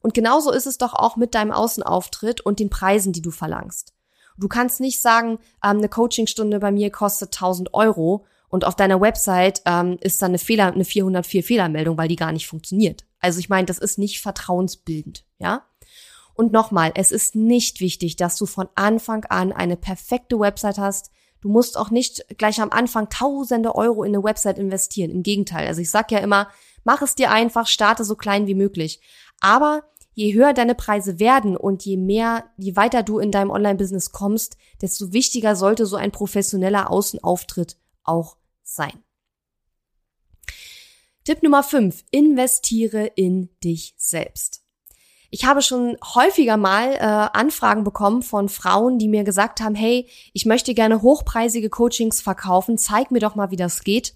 Und 0.00 0.14
genauso 0.14 0.50
ist 0.50 0.66
es 0.66 0.78
doch 0.78 0.94
auch 0.94 1.16
mit 1.16 1.34
deinem 1.34 1.52
Außenauftritt 1.52 2.40
und 2.40 2.59
den 2.59 2.70
Preisen, 2.70 3.12
die 3.12 3.22
du 3.22 3.30
verlangst. 3.30 3.93
Du 4.37 4.49
kannst 4.49 4.81
nicht 4.81 5.01
sagen, 5.01 5.38
ähm, 5.62 5.79
eine 5.79 5.88
Coachingstunde 5.88 6.61
bei 6.61 6.73
mir 6.73 6.90
kostet 6.90 7.33
1000 7.35 7.75
Euro 7.75 8.27
und 8.49 8.64
auf 8.64 8.77
deiner 8.77 9.01
Website 9.01 9.62
ähm, 9.64 9.99
ist 10.01 10.20
dann 10.23 10.31
eine 10.31 10.38
Fehler, 10.38 10.73
eine 10.73 10.85
404 10.85 11.42
Fehlermeldung, 11.42 11.97
weil 11.97 12.09
die 12.09 12.16
gar 12.16 12.33
nicht 12.33 12.47
funktioniert. 12.47 13.05
Also 13.20 13.38
ich 13.38 13.49
meine, 13.49 13.66
das 13.66 13.79
ist 13.79 13.99
nicht 13.99 14.20
vertrauensbildend, 14.20 15.25
ja? 15.38 15.64
Und 16.35 16.53
nochmal, 16.53 16.92
es 16.97 17.12
ist 17.12 17.37
nicht 17.37 17.79
wichtig, 17.79 18.16
dass 18.16 18.37
du 18.37 18.47
von 18.47 18.68
Anfang 18.75 19.25
an 19.27 19.53
eine 19.53 19.77
perfekte 19.77 20.40
Website 20.40 20.79
hast, 20.79 21.12
Du 21.44 21.51
musst 21.51 21.77
auch 21.77 21.90
nicht 21.90 22.25
gleich 22.38 22.59
am 22.62 22.70
Anfang 22.70 23.11
tausende 23.11 23.75
Euro 23.75 24.03
in 24.03 24.14
eine 24.14 24.25
Website 24.25 24.59
investieren. 24.59 25.11
Im 25.11 25.23
Gegenteil. 25.23 25.66
Also 25.66 25.83
ich 25.83 25.90
sag 25.90 26.11
ja 26.11 26.20
immer, 26.20 26.49
mach 26.85 27.03
es 27.03 27.16
dir 27.16 27.31
einfach, 27.31 27.66
starte 27.66 28.03
so 28.03 28.16
klein 28.16 28.47
wie 28.47 28.55
möglich. 28.55 28.99
Aber 29.40 29.83
je 30.14 30.33
höher 30.35 30.53
deine 30.55 30.74
Preise 30.74 31.18
werden 31.18 31.57
und 31.57 31.85
je 31.85 31.96
mehr, 31.96 32.44
je 32.57 32.77
weiter 32.77 33.03
du 33.03 33.18
in 33.18 33.31
deinem 33.31 33.50
Online-Business 33.50 34.12
kommst, 34.12 34.57
desto 34.81 35.12
wichtiger 35.12 35.57
sollte 35.57 35.87
so 35.87 35.96
ein 35.96 36.12
professioneller 36.12 36.90
Außenauftritt 36.90 37.77
auch 38.03 38.37
sein. 38.62 39.03
Tipp 41.24 41.42
Nummer 41.42 41.62
5. 41.62 42.05
Investiere 42.11 43.07
in 43.07 43.48
dich 43.62 43.94
selbst. 43.96 44.62
Ich 45.31 45.46
habe 45.46 45.62
schon 45.62 45.96
häufiger 46.14 46.57
mal 46.57 46.92
äh, 46.92 46.98
Anfragen 46.98 47.83
bekommen 47.83 48.22
von 48.22 48.48
Frauen, 48.48 48.98
die 48.98 49.09
mir 49.09 49.24
gesagt 49.24 49.61
haben, 49.61 49.74
hey, 49.74 50.09
ich 50.33 50.46
möchte 50.46 50.74
gerne 50.74 51.03
hochpreisige 51.03 51.70
Coachings 51.70 52.20
verkaufen, 52.20 52.79
zeig 52.79 53.11
mir 53.11 53.18
doch 53.18 53.35
mal, 53.35 53.50
wie 53.50 53.57
das 53.57 53.83
geht. 53.83 54.14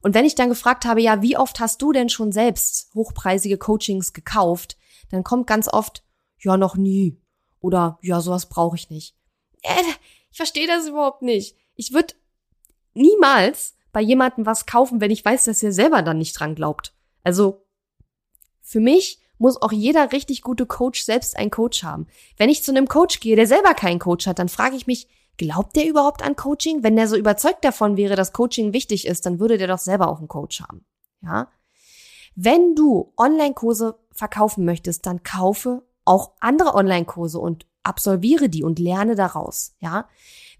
Und 0.00 0.14
wenn 0.14 0.24
ich 0.24 0.36
dann 0.36 0.48
gefragt 0.48 0.84
habe, 0.84 1.00
ja, 1.00 1.22
wie 1.22 1.36
oft 1.36 1.58
hast 1.60 1.82
du 1.82 1.92
denn 1.92 2.08
schon 2.08 2.30
selbst 2.30 2.90
hochpreisige 2.94 3.58
Coachings 3.58 4.12
gekauft, 4.12 4.76
dann 5.10 5.24
kommt 5.24 5.46
ganz 5.46 5.68
oft, 5.68 6.04
ja, 6.38 6.56
noch 6.56 6.76
nie. 6.76 7.20
Oder 7.60 7.98
ja, 8.02 8.20
sowas 8.20 8.48
brauche 8.48 8.76
ich 8.76 8.90
nicht. 8.90 9.14
Äh, 9.62 9.82
ich 10.30 10.36
verstehe 10.36 10.66
das 10.66 10.86
überhaupt 10.86 11.22
nicht. 11.22 11.56
Ich 11.74 11.92
würde 11.92 12.14
niemals 12.94 13.74
bei 13.92 14.00
jemandem 14.00 14.46
was 14.46 14.66
kaufen, 14.66 15.00
wenn 15.00 15.10
ich 15.10 15.24
weiß, 15.24 15.44
dass 15.44 15.62
er 15.62 15.72
selber 15.72 16.02
dann 16.02 16.18
nicht 16.18 16.38
dran 16.38 16.54
glaubt. 16.54 16.94
Also 17.22 17.66
für 18.62 18.80
mich 18.80 19.20
muss 19.38 19.60
auch 19.60 19.72
jeder 19.72 20.12
richtig 20.12 20.42
gute 20.42 20.66
Coach 20.66 21.02
selbst 21.02 21.36
einen 21.36 21.50
Coach 21.50 21.82
haben. 21.82 22.06
Wenn 22.36 22.50
ich 22.50 22.62
zu 22.62 22.70
einem 22.70 22.88
Coach 22.88 23.20
gehe, 23.20 23.36
der 23.36 23.46
selber 23.46 23.74
keinen 23.74 23.98
Coach 23.98 24.26
hat, 24.26 24.38
dann 24.38 24.48
frage 24.48 24.76
ich 24.76 24.86
mich, 24.86 25.08
glaubt 25.38 25.76
der 25.76 25.88
überhaupt 25.88 26.22
an 26.22 26.36
Coaching? 26.36 26.82
Wenn 26.82 26.96
der 26.96 27.08
so 27.08 27.16
überzeugt 27.16 27.64
davon 27.64 27.96
wäre, 27.96 28.16
dass 28.16 28.32
Coaching 28.32 28.72
wichtig 28.72 29.06
ist, 29.06 29.24
dann 29.26 29.40
würde 29.40 29.58
der 29.58 29.66
doch 29.66 29.78
selber 29.78 30.08
auch 30.08 30.18
einen 30.18 30.28
Coach 30.28 30.60
haben. 30.60 30.84
Ja? 31.22 31.48
Wenn 32.34 32.74
du 32.74 33.12
Online-Kurse 33.16 33.98
verkaufen 34.12 34.64
möchtest, 34.64 35.06
dann 35.06 35.22
kaufe 35.22 35.82
auch 36.04 36.32
andere 36.40 36.74
Online-Kurse 36.74 37.38
und 37.38 37.66
absolviere 37.82 38.48
die 38.48 38.62
und 38.62 38.78
lerne 38.78 39.14
daraus. 39.14 39.74
Ja? 39.80 40.08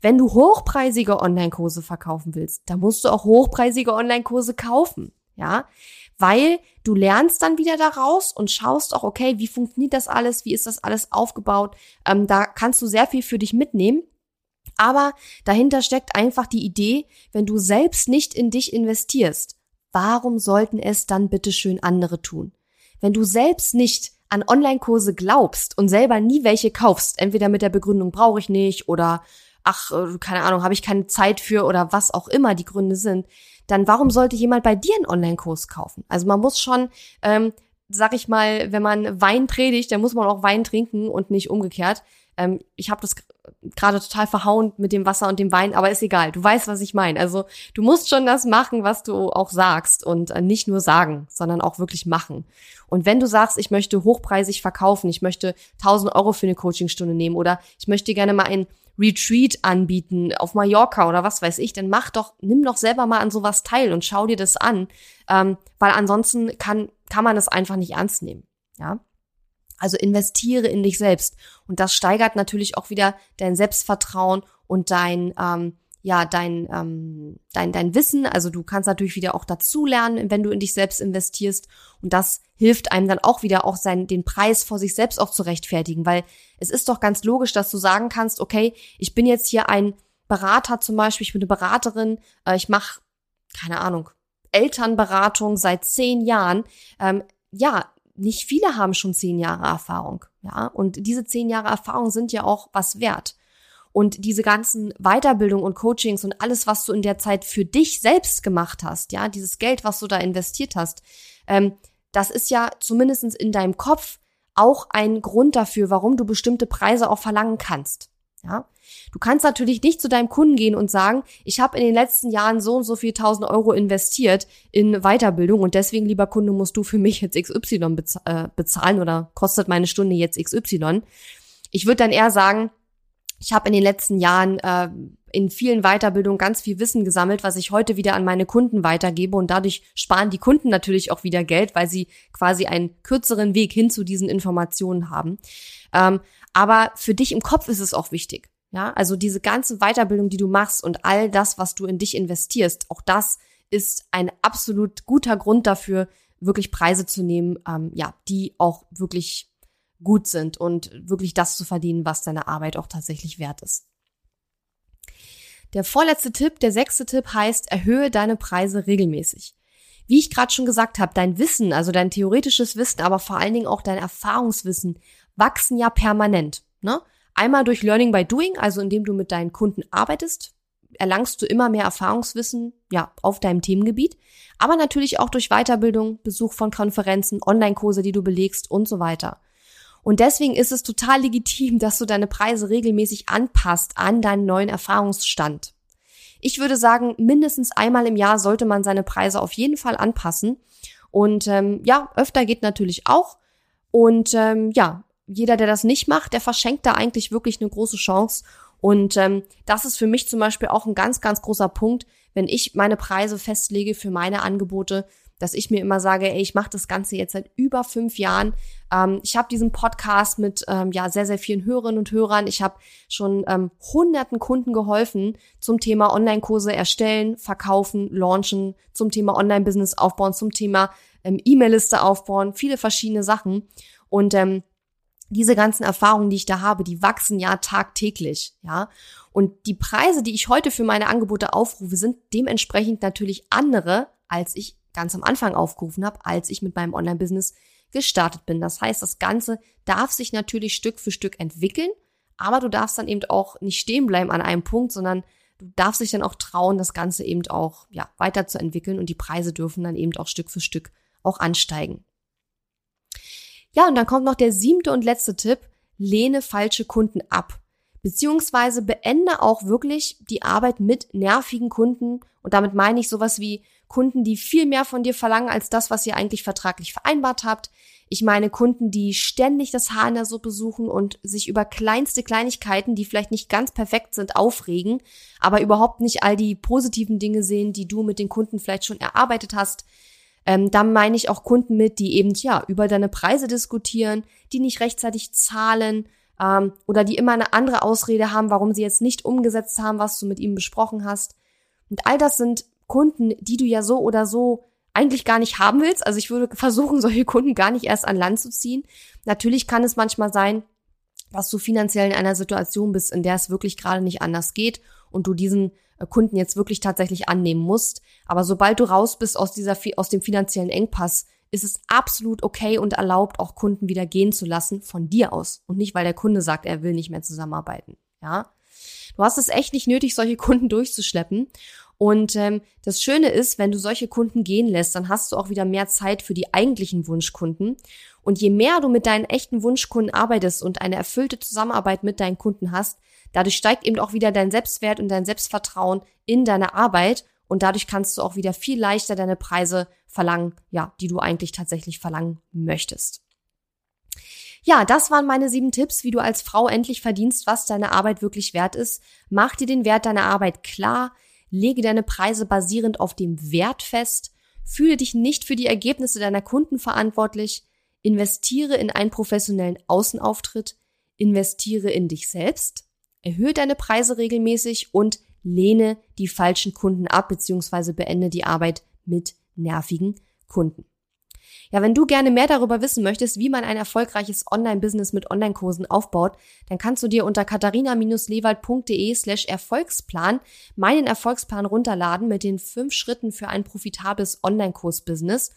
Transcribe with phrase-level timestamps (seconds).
[0.01, 5.13] Wenn du hochpreisige Online-Kurse verkaufen willst, dann musst du auch hochpreisige Online-Kurse kaufen.
[5.37, 5.67] Ja?
[6.21, 10.53] weil du lernst dann wieder daraus und schaust auch, okay, wie funktioniert das alles, wie
[10.53, 11.77] ist das alles aufgebaut.
[12.07, 14.03] Ähm, da kannst du sehr viel für dich mitnehmen.
[14.77, 15.13] Aber
[15.45, 19.57] dahinter steckt einfach die Idee, wenn du selbst nicht in dich investierst,
[19.93, 22.53] warum sollten es dann bitteschön andere tun?
[23.01, 27.69] Wenn du selbst nicht an Online-Kurse glaubst und selber nie welche kaufst, entweder mit der
[27.69, 29.23] Begründung brauche ich nicht oder
[29.65, 32.97] ach, äh, keine Ahnung, habe ich keine Zeit für oder was auch immer die Gründe
[32.97, 33.27] sind,
[33.67, 36.05] dann warum sollte jemand bei dir einen Online-Kurs kaufen?
[36.09, 36.89] Also man muss schon
[37.23, 37.53] ähm,
[37.91, 41.51] sag ich mal, wenn man Wein predigt, dann muss man auch Wein trinken und nicht
[41.51, 42.03] umgekehrt.
[42.41, 43.15] Ähm, ich habe das
[43.77, 46.33] gerade total verhauen mit dem Wasser und dem Wein, aber ist egal.
[46.33, 47.21] Du weißt, was ich meine.
[47.21, 51.27] Also du musst schon das machen, was du auch sagst und äh, nicht nur sagen,
[51.29, 52.47] sondern auch wirklich machen.
[52.89, 57.15] Und wenn du sagst, ich möchte hochpreisig verkaufen, ich möchte 1000 Euro für eine Coachingstunde
[57.15, 58.67] nehmen oder ich möchte gerne mal ein
[58.99, 63.19] Retreat anbieten auf Mallorca oder was weiß ich, dann mach doch, nimm doch selber mal
[63.19, 64.89] an sowas teil und schau dir das an,
[65.29, 68.45] ähm, weil ansonsten kann kann man es einfach nicht ernst nehmen.
[68.79, 69.01] Ja.
[69.81, 71.37] Also investiere in dich selbst.
[71.67, 77.73] Und das steigert natürlich auch wieder dein Selbstvertrauen und dein, ähm, ja, dein, ähm, dein,
[77.73, 78.27] dein Wissen.
[78.27, 81.67] Also du kannst natürlich wieder auch dazulernen, wenn du in dich selbst investierst.
[82.01, 85.31] Und das hilft einem dann auch wieder auch sein, den Preis vor sich selbst auch
[85.31, 86.07] zu rechtfertigen.
[86.07, 86.25] Weil
[86.59, 89.95] es ist doch ganz logisch, dass du sagen kannst, okay, ich bin jetzt hier ein
[90.29, 93.01] Berater zum Beispiel, ich bin eine Beraterin, äh, ich mache,
[93.59, 94.11] keine Ahnung,
[94.53, 96.65] Elternberatung seit zehn Jahren.
[96.99, 100.67] Ähm, ja, nicht viele haben schon zehn Jahre Erfahrung, ja.
[100.67, 103.37] Und diese zehn Jahre Erfahrung sind ja auch was wert.
[103.93, 108.01] Und diese ganzen Weiterbildung und Coachings und alles, was du in der Zeit für dich
[108.01, 111.03] selbst gemacht hast, ja, dieses Geld, was du da investiert hast,
[111.47, 111.77] ähm,
[112.13, 114.19] das ist ja zumindestens in deinem Kopf
[114.55, 118.10] auch ein Grund dafür, warum du bestimmte Preise auch verlangen kannst.
[118.43, 118.67] Ja,
[119.13, 122.31] du kannst natürlich nicht zu deinem Kunden gehen und sagen, ich habe in den letzten
[122.31, 126.77] Jahren so und so viel tausend Euro investiert in Weiterbildung und deswegen, lieber Kunde, musst
[126.77, 131.03] du für mich jetzt XY äh, bezahlen oder kostet meine Stunde jetzt XY.
[131.71, 132.71] Ich würde dann eher sagen,
[133.39, 134.89] ich habe in den letzten Jahren äh,
[135.33, 139.37] in vielen Weiterbildungen ganz viel Wissen gesammelt, was ich heute wieder an meine Kunden weitergebe
[139.37, 143.73] und dadurch sparen die Kunden natürlich auch wieder Geld, weil sie quasi einen kürzeren Weg
[143.73, 145.39] hin zu diesen Informationen haben.
[145.93, 146.21] Ähm,
[146.53, 148.51] aber für dich im Kopf ist es auch wichtig.
[148.73, 152.17] Ja, also diese ganze Weiterbildung, die du machst und all das, was du in dich
[152.17, 153.39] investierst, auch das
[153.71, 156.09] ist ein absolut guter Grund dafür,
[156.39, 159.51] wirklich Preise zu nehmen, ähm, ja, die auch wirklich
[160.03, 163.87] gut sind und wirklich das zu verdienen, was deine Arbeit auch tatsächlich wert ist.
[165.75, 169.55] Der vorletzte Tipp, der sechste Tipp heißt, erhöhe deine Preise regelmäßig.
[170.07, 173.55] Wie ich gerade schon gesagt habe, dein Wissen, also dein theoretisches Wissen, aber vor allen
[173.55, 174.99] Dingen auch dein Erfahrungswissen
[175.41, 176.63] wachsen ja permanent.
[176.83, 177.01] Ne?
[177.35, 180.55] Einmal durch Learning by Doing, also indem du mit deinen Kunden arbeitest,
[180.99, 184.17] erlangst du immer mehr Erfahrungswissen ja, auf deinem Themengebiet,
[184.59, 189.41] aber natürlich auch durch Weiterbildung, Besuch von Konferenzen, Online-Kurse, die du belegst und so weiter.
[190.03, 194.69] Und deswegen ist es total legitim, dass du deine Preise regelmäßig anpasst an deinen neuen
[194.69, 195.75] Erfahrungsstand.
[196.41, 200.57] Ich würde sagen, mindestens einmal im Jahr sollte man seine Preise auf jeden Fall anpassen.
[201.11, 203.37] Und ähm, ja, öfter geht natürlich auch.
[203.91, 207.97] Und ähm, ja, jeder, der das nicht macht, der verschenkt da eigentlich wirklich eine große
[207.97, 208.45] Chance.
[208.81, 212.49] Und ähm, das ist für mich zum Beispiel auch ein ganz, ganz großer Punkt, wenn
[212.49, 215.07] ich meine Preise festlege für meine Angebote,
[215.39, 218.55] dass ich mir immer sage, ey, ich mache das Ganze jetzt seit über fünf Jahren.
[218.93, 222.47] Ähm, ich habe diesen Podcast mit ähm, ja sehr, sehr vielen Hörerinnen und Hörern.
[222.47, 222.75] Ich habe
[223.09, 230.33] schon ähm, hunderten Kunden geholfen zum Thema Online-Kurse erstellen, verkaufen, launchen, zum Thema Online-Business aufbauen,
[230.33, 230.91] zum Thema
[231.25, 233.69] ähm, E-Mail-Liste aufbauen, viele verschiedene Sachen.
[234.09, 234.63] Und ähm,
[235.31, 238.91] diese ganzen Erfahrungen, die ich da habe, die wachsen ja tagtäglich, ja.
[239.33, 244.57] Und die Preise, die ich heute für meine Angebote aufrufe, sind dementsprechend natürlich andere, als
[244.57, 247.55] ich ganz am Anfang aufgerufen habe, als ich mit meinem Online-Business
[247.93, 248.61] gestartet bin.
[248.61, 251.91] Das heißt, das Ganze darf sich natürlich Stück für Stück entwickeln,
[252.37, 255.23] aber du darfst dann eben auch nicht stehen bleiben an einem Punkt, sondern
[255.59, 259.53] du darfst dich dann auch trauen, das Ganze eben auch ja, weiterzuentwickeln und die Preise
[259.53, 260.91] dürfen dann eben auch Stück für Stück
[261.23, 262.05] auch ansteigen.
[263.73, 265.61] Ja, und dann kommt noch der siebte und letzte Tipp.
[265.99, 267.61] Lehne falsche Kunden ab.
[268.03, 272.21] Beziehungsweise beende auch wirklich die Arbeit mit nervigen Kunden.
[272.43, 275.91] Und damit meine ich sowas wie Kunden, die viel mehr von dir verlangen als das,
[275.91, 277.71] was ihr eigentlich vertraglich vereinbart habt.
[278.09, 282.23] Ich meine Kunden, die ständig das Haar in der Suppe suchen und sich über kleinste
[282.23, 285.03] Kleinigkeiten, die vielleicht nicht ganz perfekt sind, aufregen,
[285.39, 289.01] aber überhaupt nicht all die positiven Dinge sehen, die du mit den Kunden vielleicht schon
[289.01, 289.85] erarbeitet hast.
[290.47, 294.61] Ähm, dann meine ich auch Kunden mit, die eben ja über deine Preise diskutieren, die
[294.61, 296.09] nicht rechtzeitig zahlen
[296.41, 300.19] ähm, oder die immer eine andere Ausrede haben, warum sie jetzt nicht umgesetzt haben, was
[300.19, 301.37] du mit ihnen besprochen hast.
[301.91, 305.81] Und all das sind Kunden, die du ja so oder so eigentlich gar nicht haben
[305.81, 306.07] willst.
[306.07, 308.85] Also ich würde versuchen, solche Kunden gar nicht erst an Land zu ziehen.
[309.25, 310.63] Natürlich kann es manchmal sein,
[311.33, 314.81] dass du finanziell in einer Situation bist, in der es wirklich gerade nicht anders geht
[315.11, 315.73] und du diesen
[316.07, 318.03] Kunden jetzt wirklich tatsächlich annehmen musst.
[318.27, 322.79] Aber sobald du raus bist aus dieser, aus dem finanziellen Engpass, ist es absolut okay
[322.79, 326.15] und erlaubt, auch Kunden wieder gehen zu lassen von dir aus und nicht, weil der
[326.15, 327.97] Kunde sagt, er will nicht mehr zusammenarbeiten.
[328.23, 328.53] Ja.
[329.17, 331.49] Du hast es echt nicht nötig, solche Kunden durchzuschleppen.
[332.03, 335.51] Und ähm, das Schöne ist, wenn du solche Kunden gehen lässt, dann hast du auch
[335.51, 337.77] wieder mehr Zeit für die eigentlichen Wunschkunden.
[338.23, 342.39] Und je mehr du mit deinen echten Wunschkunden arbeitest und eine erfüllte Zusammenarbeit mit deinen
[342.39, 342.99] Kunden hast,
[343.33, 347.87] dadurch steigt eben auch wieder dein Selbstwert und dein Selbstvertrauen in deine Arbeit und dadurch
[347.87, 352.41] kannst du auch wieder viel leichter deine Preise verlangen, ja, die du eigentlich tatsächlich verlangen
[352.51, 353.21] möchtest.
[354.63, 358.23] Ja, das waren meine sieben Tipps, wie du als Frau endlich verdienst, was deine Arbeit
[358.23, 359.03] wirklich wert ist.
[359.29, 361.13] Mach dir den Wert deiner Arbeit klar,
[361.51, 364.33] lege deine Preise basierend auf dem Wert fest,
[364.65, 367.65] fühle dich nicht für die Ergebnisse deiner Kunden verantwortlich,
[368.03, 370.77] investiere in einen professionellen Außenauftritt,
[371.17, 372.85] investiere in dich selbst,
[373.23, 377.93] erhöhe deine Preise regelmäßig und lehne die falschen Kunden ab bzw.
[377.93, 380.15] beende die Arbeit mit nervigen
[380.49, 380.90] Kunden.
[381.71, 385.87] Ja, wenn du gerne mehr darüber wissen möchtest, wie man ein erfolgreiches Online-Business mit Online-Kursen
[385.87, 386.33] aufbaut,
[386.69, 390.41] dann kannst du dir unter katharina-lewald.de slash Erfolgsplan
[390.77, 395.53] meinen Erfolgsplan runterladen mit den fünf Schritten für ein profitables Online-Kurs-Business.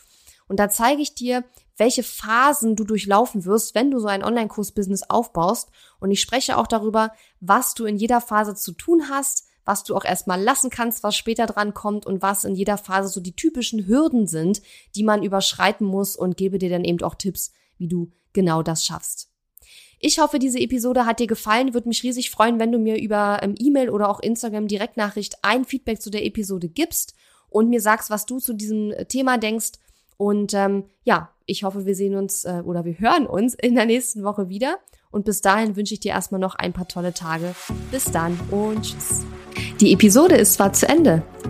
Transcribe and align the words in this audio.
Und 0.48 0.60
da 0.60 0.70
zeige 0.70 1.02
ich 1.02 1.16
dir, 1.16 1.44
welche 1.78 2.04
Phasen 2.04 2.76
du 2.76 2.84
durchlaufen 2.84 3.46
wirst, 3.46 3.76
wenn 3.76 3.92
du 3.92 4.00
so 4.00 4.08
ein 4.08 4.24
Online-Kurs-Business 4.24 5.04
aufbaust. 5.10 5.70
Und 6.00 6.12
ich 6.12 6.22
spreche 6.22 6.58
auch 6.58 6.68
darüber, 6.68 7.12
was 7.40 7.74
du 7.74 7.86
in 7.86 7.98
jeder 7.98 8.22
Phase 8.22 8.56
zu 8.56 8.74
tun 8.74 9.10
hast, 9.10 9.48
was 9.66 9.84
du 9.84 9.96
auch 9.96 10.06
erstmal 10.06 10.42
lassen 10.42 10.70
kannst, 10.70 11.04
was 11.04 11.16
später 11.16 11.46
dran 11.46 11.74
kommt 11.74 12.06
und 12.06 12.22
was 12.22 12.44
in 12.44 12.56
jeder 12.56 12.78
Phase 12.78 13.10
so 13.10 13.22
die 13.22 13.36
typischen 13.36 13.88
Hürden 13.88 14.28
sind, 14.28 14.62
die 14.96 15.04
man 15.04 15.24
überschreiten 15.24 15.88
muss 15.88 16.16
und 16.16 16.38
gebe 16.38 16.58
dir 16.58 16.70
dann 16.70 16.84
eben 16.84 17.02
auch 17.02 17.16
Tipps, 17.16 17.52
wie 17.78 17.88
du 17.88 18.12
genau 18.34 18.64
das 18.64 18.86
schaffst. 18.86 19.30
Ich 20.06 20.20
hoffe, 20.20 20.38
diese 20.38 20.60
Episode 20.60 21.06
hat 21.06 21.22
dir 21.22 21.28
gefallen. 21.28 21.74
Würde 21.74 21.88
mich 21.88 22.04
riesig 22.04 22.30
freuen, 22.30 22.60
wenn 22.60 22.74
du 22.74 22.78
mir 22.78 23.02
über 23.02 23.40
ähm, 23.42 23.56
E-Mail 23.58 23.90
oder 23.90 24.10
auch 24.10 24.20
Instagram 24.20 24.68
Direktnachricht 24.68 25.38
ein 25.44 25.64
Feedback 25.64 26.02
zu 26.02 26.10
der 26.10 26.26
Episode 26.26 26.68
gibst 26.68 27.16
und 27.48 27.70
mir 27.70 27.80
sagst, 27.80 28.10
was 28.10 28.26
du 28.26 28.40
zu 28.40 28.52
diesem 28.52 28.92
äh, 28.92 29.06
Thema 29.06 29.38
denkst. 29.38 29.72
Und 30.18 30.54
ähm, 30.54 30.86
ja, 31.04 31.32
ich 31.46 31.64
hoffe, 31.64 31.86
wir 31.86 31.96
sehen 31.96 32.16
uns 32.16 32.44
äh, 32.44 32.62
oder 32.66 32.84
wir 32.84 33.00
hören 33.00 33.26
uns 33.26 33.54
in 33.54 33.76
der 33.76 33.86
nächsten 33.86 34.24
Woche 34.24 34.50
wieder. 34.50 34.78
Und 35.14 35.26
bis 35.26 35.42
dahin 35.42 35.76
wünsche 35.76 35.94
ich 35.94 36.00
dir 36.00 36.14
erstmal 36.14 36.42
noch 36.42 36.56
ein 36.56 36.74
paar 36.74 36.88
tolle 36.88 37.14
Tage. 37.14 37.54
Bis 37.92 38.06
dann 38.06 38.40
und 38.50 38.82
tschüss. 38.82 39.22
Die 39.80 39.94
Episode 39.94 40.36
ist 40.36 40.56
zwar 40.56 40.74
zu 40.74 40.90
Ende, 40.90 41.22